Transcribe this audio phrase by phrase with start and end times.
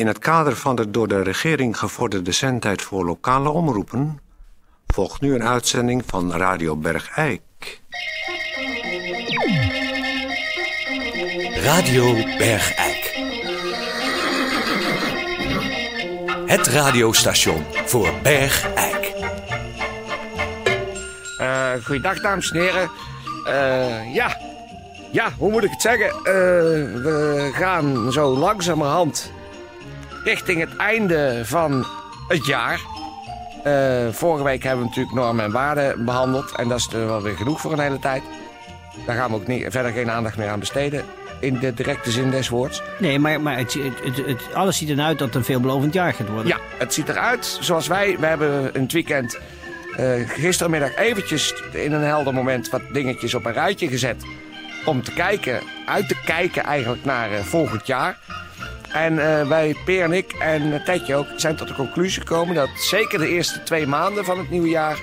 [0.00, 4.20] In het kader van de door de regering gevorderde zendtijd voor lokale omroepen...
[4.86, 7.80] volgt nu een uitzending van Radio Bergijk.
[11.54, 13.14] Radio Bergijk.
[16.46, 19.12] Het radiostation voor Bergijk.
[21.40, 22.90] Uh, goeiedag, dames en heren.
[23.46, 24.36] Uh, ja.
[25.12, 26.06] ja, hoe moet ik het zeggen?
[26.06, 26.22] Uh,
[27.02, 29.32] we gaan zo langzamerhand
[30.24, 31.86] richting het einde van
[32.28, 32.80] het jaar.
[34.12, 36.52] vorige week hebben we natuurlijk normen en waarden behandeld.
[36.56, 38.22] En dat is er wel weer genoeg voor een hele tijd.
[39.06, 41.04] Daar gaan we ook niet, verder geen aandacht meer aan besteden
[41.40, 42.82] in de directe zin des woords.
[42.98, 46.28] Nee, maar, maar het, het, het, alles ziet eruit dat het een veelbelovend jaar gaat
[46.28, 46.46] worden.
[46.46, 48.16] Ja, het ziet eruit zoals wij.
[48.18, 49.38] We hebben een weekend
[49.98, 54.22] uh, gistermiddag eventjes in een helder moment wat dingetjes op een rijtje gezet.
[54.84, 58.18] Om te kijken, uit te kijken eigenlijk naar uh, volgend jaar.
[58.92, 62.68] En uh, wij, Peer en ik en Tetje ook, zijn tot de conclusie gekomen dat
[62.74, 64.98] zeker de eerste twee maanden van het nieuwe jaar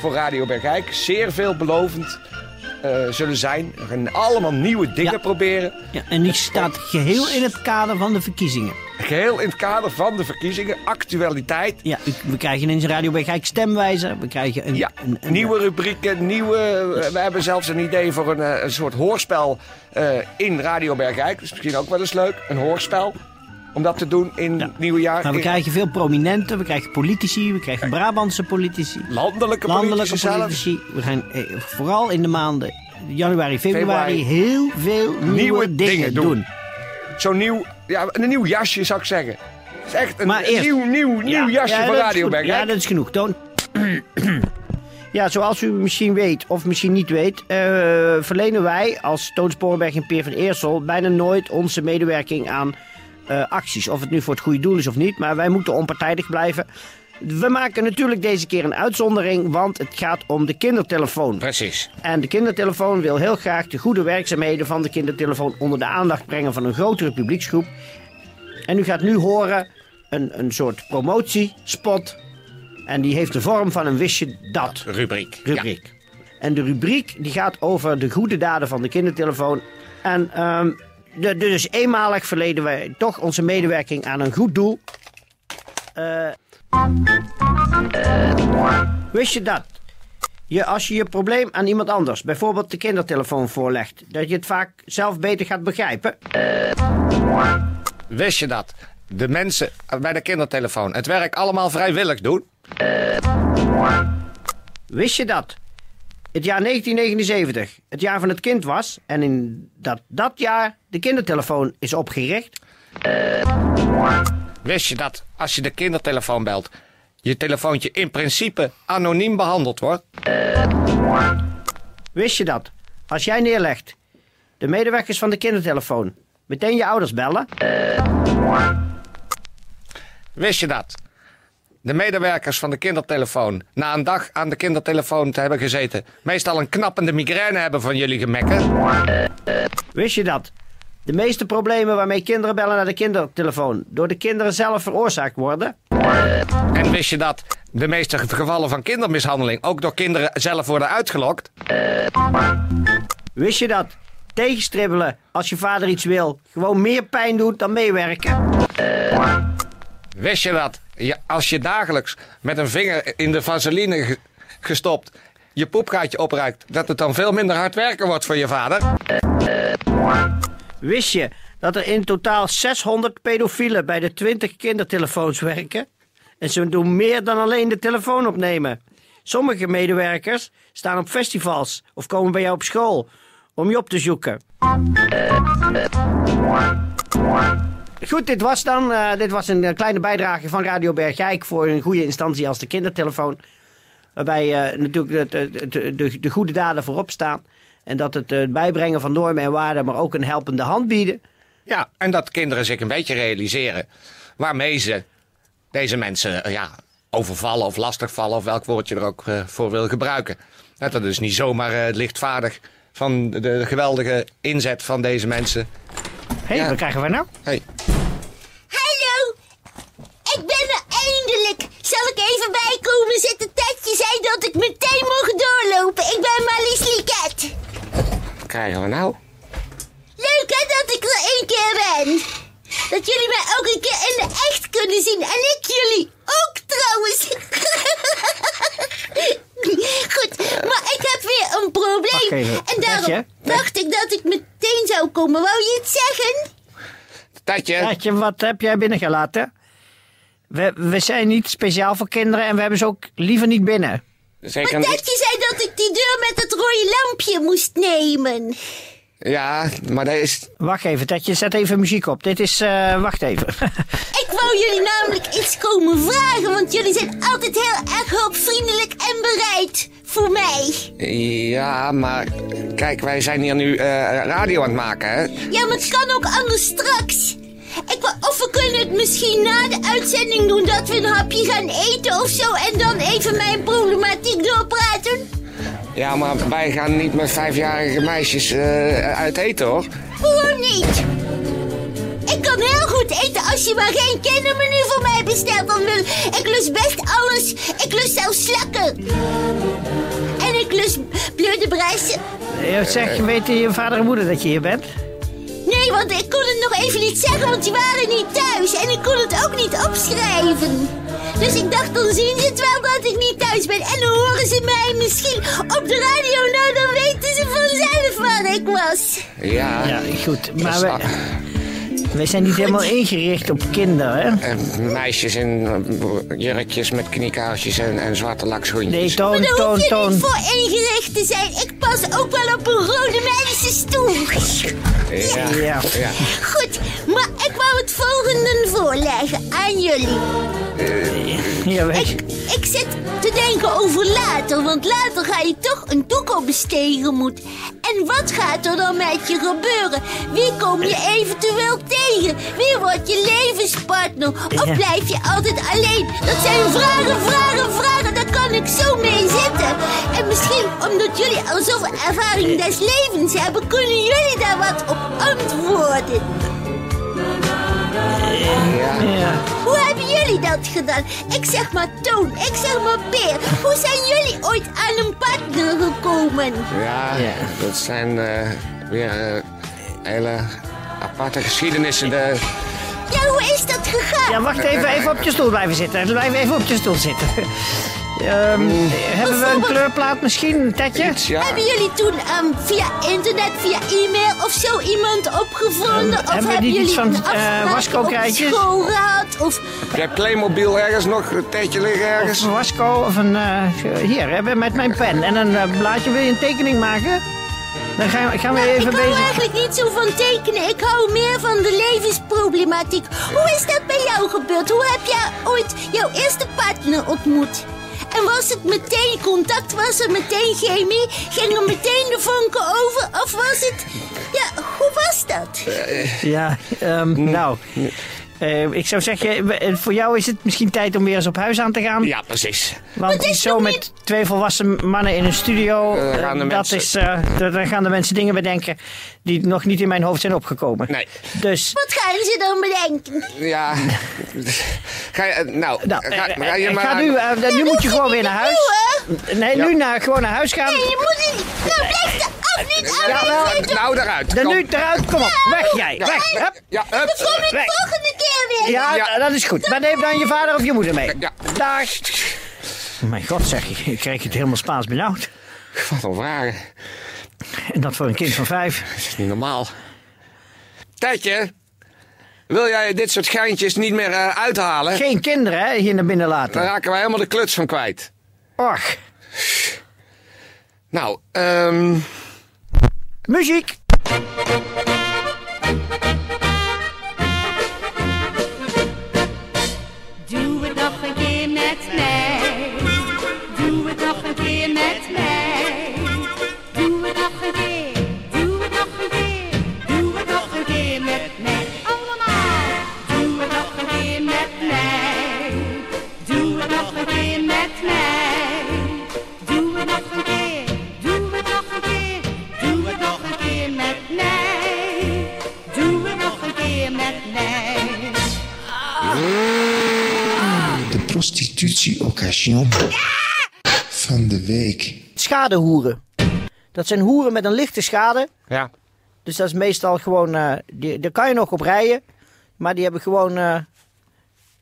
[0.00, 2.18] voor Radio Bergijk zeer veelbelovend
[2.84, 3.72] uh, zullen zijn.
[3.76, 5.72] We gaan allemaal nieuwe dingen proberen.
[5.90, 8.72] Ja, en die staat geheel in het kader van de verkiezingen.
[8.98, 11.80] Geheel in het kader van de verkiezingen, actualiteit.
[11.82, 14.18] Ja, we krijgen in Radio Bergijk stemwijzer.
[14.18, 16.56] We krijgen een, ja, een, een, nieuwe rubrieken, nieuwe...
[17.12, 19.58] We hebben zelfs een idee voor een, eh, een soort hoorspel
[19.96, 21.34] uh, in Radio Bergijk.
[21.34, 23.14] Dat is misschien ook wel eens leuk, een hoorspel
[23.74, 25.22] om dat te doen in het nieuwe jaar.
[25.22, 29.00] Maar we krijgen veel prominenten, we krijgen politici, we krijgen Brabantse politici.
[29.08, 30.28] Landelijke, landelijke politici.
[30.28, 30.80] politici.
[30.94, 32.72] We gaan eh, vooral in de maanden
[33.06, 36.24] januari, februari, februari heel veel nieuwe, nieuwe dingen, dingen, doen.
[36.24, 36.44] doen.
[37.16, 39.36] Zo'n nieuw, ja, een nieuw jasje zou ik zeggen.
[39.36, 42.86] Het is echt een, nieuw, nieuw, nieuw ja, jasje ja, van Radio Ja, dat is
[42.86, 43.10] genoeg.
[43.10, 43.34] Toon.
[45.14, 47.46] Ja, zoals u misschien weet of misschien niet weet, uh,
[48.20, 52.74] verlenen wij als Toon Sporenberg en Peer van Eersel bijna nooit onze medewerking aan
[53.30, 53.88] uh, acties.
[53.88, 56.66] Of het nu voor het goede doel is of niet, maar wij moeten onpartijdig blijven.
[57.18, 61.38] We maken natuurlijk deze keer een uitzondering, want het gaat om de kindertelefoon.
[61.38, 61.90] Precies.
[62.00, 66.26] En de kindertelefoon wil heel graag de goede werkzaamheden van de kindertelefoon onder de aandacht
[66.26, 67.64] brengen van een grotere publieksgroep.
[68.66, 69.68] En u gaat nu horen
[70.10, 72.16] een, een soort promotiespot.
[72.86, 74.84] En die heeft de vorm van een wist dat?
[74.86, 75.40] Rubriek.
[75.44, 75.94] Rubriek.
[76.40, 79.60] En de rubriek die gaat over de goede daden van de kindertelefoon.
[80.02, 80.80] En um,
[81.16, 84.80] de, dus eenmalig verleden wij toch onze medewerking aan een goed doel.
[85.98, 86.28] Uh,
[89.12, 89.64] wist je dat?
[90.46, 94.46] Je, als je je probleem aan iemand anders, bijvoorbeeld de kindertelefoon, voorlegt, dat je het
[94.46, 96.16] vaak zelf beter gaat begrijpen?
[98.08, 98.74] Wist je dat?
[99.08, 99.70] De mensen
[100.00, 102.44] bij de kindertelefoon het werk allemaal vrijwillig doen?
[104.86, 105.54] Wist je dat?
[106.34, 110.98] Het jaar 1979, het jaar van het kind was, en in dat, dat jaar de
[110.98, 112.60] kindertelefoon is opgericht?
[114.62, 116.70] Wist je dat als je de kindertelefoon belt,
[117.16, 120.02] je telefoontje in principe anoniem behandeld wordt?
[122.12, 122.70] Wist je dat?
[123.06, 123.96] Als jij neerlegt,
[124.58, 126.14] de medewerkers van de kindertelefoon
[126.46, 127.46] meteen je ouders bellen?
[130.32, 130.94] Wist je dat?
[131.84, 136.60] De medewerkers van de kindertelefoon, na een dag aan de kindertelefoon te hebben gezeten, meestal
[136.60, 138.72] een knappende migraine hebben van jullie gemekken?
[139.92, 140.52] Wist je dat?
[141.02, 145.76] De meeste problemen waarmee kinderen bellen naar de kindertelefoon door de kinderen zelf veroorzaakt worden?
[146.72, 151.50] En wist je dat de meeste gevallen van kindermishandeling ook door kinderen zelf worden uitgelokt?
[153.34, 153.86] Wist je dat
[154.34, 158.50] tegenstribbelen als je vader iets wil gewoon meer pijn doet dan meewerken?
[160.16, 160.80] Wist je dat
[161.26, 164.16] als je dagelijks met een vinger in de vaseline
[164.60, 165.18] gestopt
[165.52, 168.82] je poepgaatje opruikt, dat het dan veel minder hard werken wordt voor je vader?
[170.80, 171.28] Wist je
[171.58, 175.86] dat er in totaal 600 pedofielen bij de 20 kindertelefoons werken?
[176.38, 178.80] En ze doen meer dan alleen de telefoon opnemen.
[179.22, 183.08] Sommige medewerkers staan op festivals of komen bij jou op school
[183.54, 184.40] om je op te zoeken.
[188.08, 191.80] Goed, dit was dan uh, dit was een kleine bijdrage van Radio Bergijk voor een
[191.80, 193.38] goede instantie als de kindertelefoon.
[194.12, 197.44] Waarbij uh, natuurlijk de, de, de, de, goede daden voorop staan.
[197.84, 201.22] En dat het uh, bijbrengen van normen en waarden, maar ook een helpende hand bieden.
[201.62, 203.86] Ja, en dat kinderen zich een beetje realiseren
[204.36, 205.02] waarmee ze
[205.70, 206.70] deze mensen ja,
[207.10, 210.36] overvallen of lastigvallen, of welk woord je er ook voor wil gebruiken.
[210.78, 212.60] Dat het dus niet zomaar lichtvaardig
[212.92, 215.66] van de geweldige inzet van deze mensen.
[216.28, 216.68] Hé, hey, ja.
[216.68, 217.26] wat krijgen we nou?
[217.42, 217.62] Hey.
[228.54, 229.14] krijgen we nou?
[230.16, 232.06] Leuk hè dat ik er één keer ben.
[232.90, 235.22] Dat jullie mij ook een keer in de echt kunnen zien.
[235.22, 237.20] En ik jullie ook trouwens.
[240.14, 242.60] Goed, maar ik heb weer een probleem.
[242.64, 245.42] En daarom dacht ik dat ik meteen zou komen.
[245.42, 246.50] Wou je het zeggen?
[247.44, 247.80] Tatje.
[247.80, 249.52] Tatje, wat heb jij binnengelaten?
[250.48, 254.02] We, we zijn niet speciaal voor kinderen en we hebben ze ook liever niet binnen.
[254.40, 258.56] Zeker maar Tatje zei dat ik die deur met het rode lampje moest nemen.
[259.18, 260.48] Ja, maar dat is...
[260.56, 262.22] Wacht even, Tatje, zet even muziek op.
[262.22, 263.46] Dit is, eh, wacht even.
[264.24, 269.16] Ik wou jullie namelijk iets komen vragen, want jullie zijn altijd heel erg hulpvriendelijk en
[269.20, 270.72] bereid voor mij.
[271.48, 272.26] Ja, maar
[272.74, 273.86] kijk, wij zijn hier nu eh,
[274.24, 275.22] radio aan het maken, hè?
[275.50, 277.36] Ja, maar het kan ook anders straks.
[277.86, 281.44] Ik wou, of we kunnen het misschien na de uitzending doen dat we een hapje
[281.44, 285.42] gaan eten of zo en dan even mijn problematiek doorpraten.
[285.94, 289.84] Ja, maar wij gaan niet met vijfjarige meisjes eh, uit eten, hoor.
[290.20, 291.02] Waarom niet?
[292.36, 295.68] Ik kan heel goed eten als je maar geen kindermenu voor mij bestelt.
[295.68, 296.04] Dan wil
[296.40, 297.52] ik lust best alles.
[297.84, 298.96] Ik lust zelfs slakken.
[300.38, 300.98] En ik lust
[301.36, 301.54] bleude.
[302.64, 304.84] Eh, zeg, weten je vader en moeder dat je hier bent?
[305.66, 308.74] Nee, want ik kon het nog even niet zeggen, want die waren niet thuis.
[308.74, 310.88] En ik kon het ook niet opschrijven.
[311.38, 313.80] Dus ik dacht, dan zien ze het wel dat ik niet thuis ben.
[313.80, 315.36] En dan horen ze mij misschien
[315.78, 316.40] op de radio.
[316.60, 319.18] Nou, dan weten ze vanzelf waar ik was.
[319.40, 320.62] Ja, Ja, goed.
[320.62, 320.92] Maar we,
[322.12, 324.50] wij zijn niet helemaal ingericht op kinderen, hè?
[324.50, 328.92] eh, meisjes in eh, jurkjes met kniekaarsjes en, en zwarte lakschoentjes.
[328.92, 330.10] Nee, Maar toon, daar hoef je toon.
[330.12, 331.50] niet voor ingericht te zijn.
[331.50, 334.08] Ik pas ook wel op een rode mensenstoel.
[335.10, 335.80] Ja, Ja.
[335.98, 336.10] ja.
[336.42, 340.08] Goed, maar ik wou het volgende voorleggen aan jullie.
[341.64, 342.14] Ja, weet je.
[342.14, 342.20] Ik,
[342.56, 342.86] ik zit
[343.20, 347.40] te denken over later, want later ga je toch een toekomst bestegen moet.
[347.80, 350.02] En wat gaat er dan met je gebeuren?
[350.32, 352.36] Wie kom je eventueel tegen?
[352.56, 354.28] Wie wordt je levenspartner?
[354.28, 354.74] Of Ja.
[354.74, 356.06] blijf je altijd alleen?
[356.26, 358.14] Dat zijn vragen, vragen, vragen.
[358.14, 359.76] Daar kan ik zo mee zitten.
[360.18, 364.96] En misschien omdat jullie al zoveel ervaring des levens hebben, kunnen jullie daar wat op
[365.18, 366.22] antwoorden.
[368.38, 369.32] Ja.
[369.64, 371.02] Hoe hebben jullie dat gedaan?
[371.32, 373.36] Ik zeg maar Toon, ik zeg maar Peer.
[373.62, 376.52] Hoe zijn jullie ooit aan een partner gekomen?
[376.82, 377.32] Ja, Ja.
[377.66, 378.50] dat zijn eh,
[378.90, 379.42] weer eh,
[380.02, 380.36] hele
[381.02, 382.10] aparte geschiedenissen.
[382.10, 382.34] De,
[383.10, 384.30] Ja, hoe is dat gegaan?
[384.32, 386.06] Ja, wacht even, even op je stoel blijven zitten.
[386.06, 387.26] Blijf even op je stoel zitten.
[388.20, 391.10] Ehm, hebben we een kleurplaat misschien, Tetje?
[391.10, 391.42] iets, ja.
[391.42, 396.18] Hebben jullie toen ehm, via internet, via e-mail of zo iemand opgevonden?
[396.18, 398.04] of hebben jullie iets van, een eh, school
[398.80, 399.26] gehad?
[399.38, 401.30] Of Heb jij Playmobil ergens nog?
[401.30, 402.40] Een tijdje liggen ergens?
[402.40, 403.36] Of een wasco of een...
[403.36, 403.62] eh,
[404.02, 406.10] hier, hebben met mijn pen en een eh, blaadje.
[406.10, 407.20] Wil je een tekening maken?
[407.98, 409.22] Dan gaan, we- gaan we Nou, even ik hou bezig...
[409.24, 410.68] eigenlijk niet zo van tekenen.
[410.68, 413.04] Ik hou meer van de levensproblematiek.
[413.34, 414.70] Hoe is dat bij jou gebeurd?
[414.70, 417.64] Hoe heb jij ooit jouw eerste partner ontmoet?
[418.14, 419.72] En was het meteen contact?
[419.72, 421.06] Was er meteen chemie?
[421.08, 423.08] Gingen meteen de vonken over?
[423.22, 423.84] Of was het...
[424.32, 425.74] Ja, hoe was dat?
[426.20, 427.56] Ja, ehm, nou...
[428.44, 431.36] eh, ik zou zeggen, eh, voor jou is het misschien tijd om weer eens op
[431.36, 432.02] huis aan te gaan.
[432.04, 432.74] Ja, precies.
[432.92, 436.52] Want is zo met niet- twee volwassen mannen in een studio, eh, gaan de dat
[436.52, 438.78] mensen- is, eh, daar gaan de mensen dingen bedenken
[439.22, 440.86] die nog niet in mijn hoofd zijn opgekomen.
[440.90, 441.06] Nee.
[441.32, 443.46] Dus, Wat gaan ze dan bedenken?
[443.46, 443.74] Ja.
[445.12, 446.84] Ga je, nou, nou, ga, ga je maar...
[446.84, 447.16] ga nu,
[447.56, 448.58] nu moet je gewoon weer naar huis.
[449.32, 450.66] Nee, nu naar, gewoon naar huis gaan.
[450.72, 451.44] Nee, je moet niet...
[451.76, 452.13] Nou, blijf
[452.58, 454.34] niet ja, nou, daaruit.
[454.34, 454.54] Dan Kom.
[454.54, 456.06] nu eruit, kom op, weg jij, Ja.
[456.06, 456.30] weg.
[456.32, 456.60] Hup.
[456.68, 456.90] Ja, hup.
[456.90, 457.64] Dan kom ik Weg.
[457.64, 458.70] volgende keer weer.
[458.70, 459.18] Ja, Ja.
[459.18, 459.68] dat is goed.
[459.68, 461.10] Maar neem dan je vader of je moeder mee.
[461.18, 461.30] Ja.
[461.56, 461.88] Dag.
[463.00, 465.30] Mijn god zeg, ik, ik krijg het helemaal Spaans benauwd.
[465.90, 466.54] Wat een vragen.
[467.72, 468.82] En dat voor een kind van vijf.
[468.88, 469.66] Dat is niet normaal.
[470.94, 471.52] Tijdje,
[472.46, 474.96] wil jij dit soort geintjes niet meer eh, uithalen?
[474.96, 476.62] Geen kinderen, hè, hier naar binnen Dan laten.
[476.62, 478.12] raken wij helemaal de kluts van kwijt.
[478.56, 478.80] Och,
[480.90, 481.96] Nou, ehm...
[483.28, 483.78] Musique.
[521.24, 522.66] Prostitutie-occasion
[523.88, 525.02] van de week.
[525.14, 526.02] Schadehoeren.
[526.72, 528.28] Dat zijn hoeren met een lichte schade.
[528.48, 528.70] Ja.
[529.22, 532.02] Dus dat is meestal gewoon, eh, die, daar kan je nog op rijden.
[532.56, 533.58] Maar die hebben gewoon eh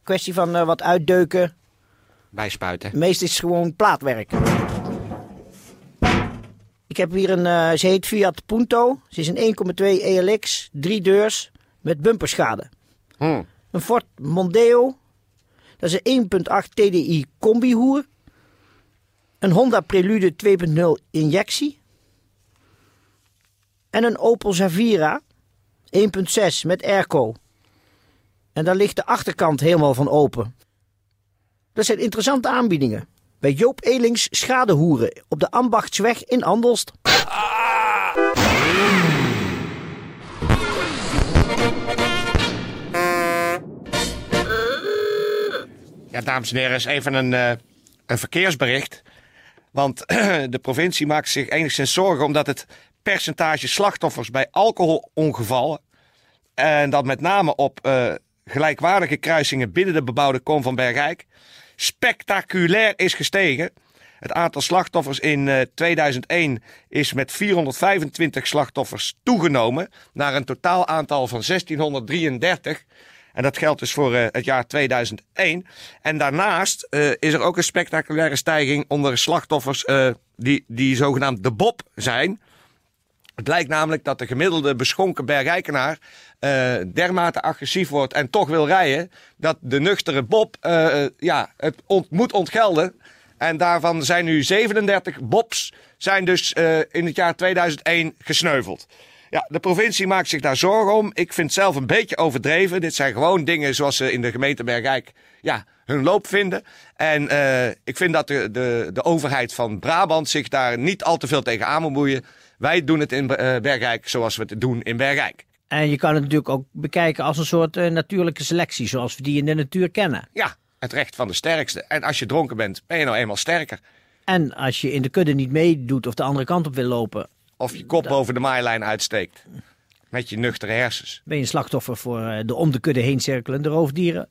[0.03, 1.55] kwestie van eh, wat uitdeuken.
[2.31, 2.99] Bijspuiten.
[2.99, 4.33] Meest is het gewoon plaatwerk.
[6.87, 9.01] Ik heb hier een, eh, ze heet Fiat Punto.
[9.09, 11.51] Ze is een 1,2 ELX, drie deurs,
[11.81, 12.69] met bumperschade.
[13.17, 13.47] Hmm.
[13.71, 14.97] Een Ford Mondeo.
[15.83, 16.31] Dat is een
[16.65, 18.07] 1.8 TDI combihoer.
[19.39, 20.35] Een Honda Prelude
[20.99, 21.81] 2.0 injectie.
[23.91, 25.21] En een Opel Zavira
[25.97, 26.03] 1.6
[26.67, 27.35] met airco.
[28.53, 30.57] En daar ligt de achterkant helemaal van open.
[31.73, 33.09] Dat zijn interessante aanbiedingen.
[33.39, 36.93] Bij Joop Elings Schadehoeren op de Ambachtsweg in Andelst.
[46.13, 47.51] Ja, dames en heren, is even een, eh,
[48.07, 49.03] een verkeersbericht.
[49.71, 49.99] Want
[50.55, 52.67] de provincie maakt zich enigszins zorgen omdat het
[53.03, 55.81] percentage slachtoffers bij alcoholongevallen.
[56.55, 58.15] En dat met name op eh,
[58.45, 61.27] gelijkwaardige kruisingen binnen de bebouwde kom van Bergijk.
[61.77, 63.71] spectaculair is gestegen.
[64.19, 69.89] Het aantal slachtoffers in eh, 2001 is met 425 slachtoffers toegenomen.
[70.13, 72.85] Naar een totaal aantal van 1633.
[73.33, 75.67] En dat geldt dus voor eh, het jaar 2001.
[76.03, 81.43] En daarnaast eh, is er ook een spectaculaire stijging onder slachtoffers eh, die, die zogenaamd
[81.43, 82.41] de Bob zijn.
[83.35, 85.99] Het lijkt namelijk dat de gemiddelde beschonken bergijkenaar
[86.39, 90.57] eh, dermate agressief wordt en toch wil rijden, dat de nuchtere Bob
[91.19, 92.95] ja, het moet ontgelden.
[93.39, 96.53] En daarvan zijn nu 37 Bobs zijn dus
[96.91, 98.87] in het jaar 2001 gesneuveld.
[99.33, 101.11] Ja, de provincie maakt zich daar zorgen om.
[101.15, 102.81] Ik vind het zelf een beetje overdreven.
[102.81, 106.63] Dit zijn gewoon dingen zoals ze in de gemeente Bergijk ja, hun loop vinden.
[106.97, 111.17] En eh, ik vind dat de, de, de overheid van Brabant zich daar niet al
[111.17, 112.25] te veel tegen aan moet moeien.
[112.59, 115.47] Wij doen het in eh, Bergijk zoals we het doen in Bergijk.
[115.69, 119.23] En je kan het natuurlijk ook bekijken als een soort eh, natuurlijke selectie, zoals we
[119.23, 120.29] die in de natuur kennen.
[120.33, 121.85] Ja, het recht van de sterkste.
[121.89, 123.81] En als je dronken bent, ben je nou eenmaal sterker.
[124.25, 127.29] En als je in de kudde niet meedoet of de andere kant op wil lopen,
[127.63, 129.45] Of je kop boven de maailijn uitsteekt.
[130.09, 131.23] Met je nuchtere hersens.
[131.25, 134.29] ben je een slachtoffer voor eh, de om de kudde heen cirkelende roofdieren.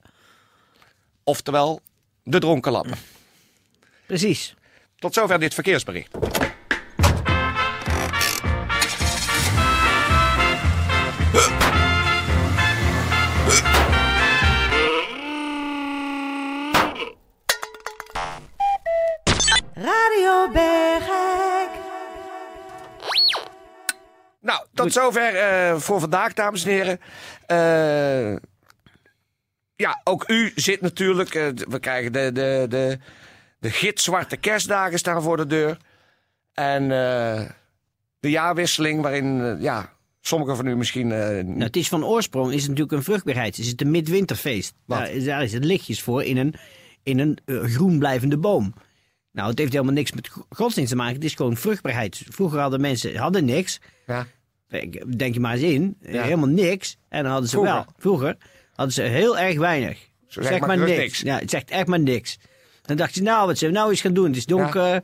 [1.24, 1.82] Oftewel,
[2.24, 2.98] de dronken lappen.
[4.06, 4.56] Precies.
[4.96, 6.18] Tot zover dit verkeersbericht.
[24.84, 27.00] Tot zover eh, voor vandaag, dames en heren.
[27.46, 28.36] Eh,
[29.76, 31.36] ja, ook u zit natuurlijk.
[31.36, 32.98] eh, we krijgen de, de, de,
[33.60, 35.78] de gitzwarte kerstdagen staan voor de deur.
[36.54, 36.88] En
[38.20, 41.08] de jaarwisseling, waarin ja, sommigen van u misschien.
[41.08, 43.56] Nou, het is van oorsprong is het natuurlijk een vruchtbaarheid.
[43.56, 44.74] Het is het een midwinterfeest.
[44.88, 46.56] Daar, is- daar is het lichtjes voor in een,
[47.04, 48.74] in een groen blijvende boom.
[49.32, 51.16] Nou, het heeft helemaal niks met go- godsdienst te maken.
[51.16, 52.22] Het is gewoon vruchtbaarheid.
[52.30, 53.80] Vroeger hadden mensen hadden niks.
[54.08, 54.26] ja,
[55.18, 55.96] Denk je maar eens in.
[56.02, 56.24] eh, Ja.
[56.24, 56.98] Helemaal niks.
[57.10, 57.74] En dan hadden ze Vroeger.
[57.76, 57.86] wel.
[57.98, 58.38] Vroeger
[58.76, 60.10] hadden ze heel erg weinig.
[60.28, 61.20] Zo zeg maar niks.
[61.20, 62.38] Ja, het zegt echt maar niks.
[62.82, 64.26] Dan dacht je, nou, wat we nou eens gaan doen?
[64.28, 65.02] Het is donker.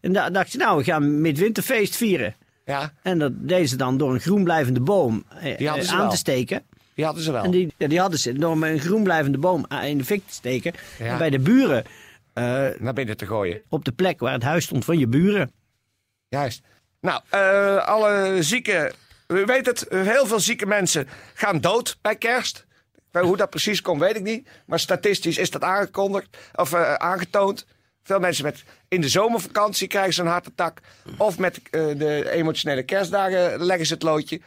[0.00, 2.34] En dan dacht je, nou, we gaan midwinterfeest vieren.
[2.64, 5.98] ja, En dat deden ze dan door een groen blijvende boom eh, eh, ze aan
[5.98, 6.10] wel.
[6.10, 6.62] te steken.
[6.94, 7.42] die hadden ze wel.
[7.44, 10.34] En die, die hadden ze door een groen blijvende boom aan- in de fik te
[10.34, 10.72] steken.
[10.98, 11.04] Ja.
[11.06, 11.84] En bij de buren,
[12.32, 12.44] eh,
[12.78, 13.62] Naar binnen te gooien.
[13.68, 15.50] op de plek waar het huis stond van je buren.
[16.28, 16.62] Juist.
[17.00, 18.92] Nou, eh, alle zieke.
[19.34, 22.66] U weet het, heel veel zieke mensen gaan dood bij kerst.
[23.12, 24.48] Hoe dat precies komt, weet ik niet.
[24.66, 27.66] Maar statistisch is dat aangekondigd of eh, aangetoond.
[28.02, 30.78] Veel mensen met in de zomervakantie krijgen ze een hartattack.
[31.18, 34.40] Of met eh, de emotionele kerstdagen leggen ze het loodje.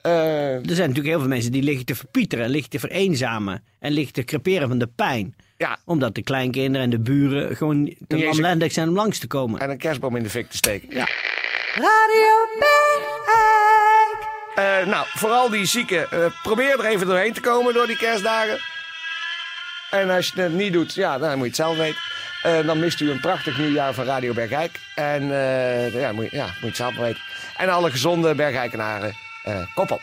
[0.00, 0.12] Eh,
[0.54, 4.12] Er zijn natuurlijk heel veel mensen die liggen te verpieteren, liggen te vereenzamen en liggen
[4.12, 5.34] te creperen van de pijn.
[5.56, 9.60] ja, Omdat de kleinkinderen en de buren gewoon te lamlendig zijn om langs te komen.
[9.60, 10.88] en een kerstboom in de fik te steken.
[10.96, 11.08] Ja.
[11.74, 12.30] Radio
[14.54, 18.58] Eh, nou, vooral die zieken, eh, probeer er even doorheen te komen door die kerstdagen.
[19.90, 22.00] En als je het niet doet, ja, dan moet je het zelf weten.
[22.42, 24.80] Eh, dan mist u een prachtig nieuwjaar van Radio Bergijk.
[24.94, 25.26] En
[25.92, 27.22] ja, moet je, ja, moet je het zelf weten.
[27.56, 29.16] En alle gezonde Bergijkenaren,
[29.74, 30.00] kop op.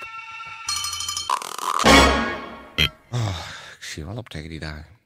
[3.11, 3.39] Oh,
[3.79, 4.98] ik zie wel op tegen die dagen.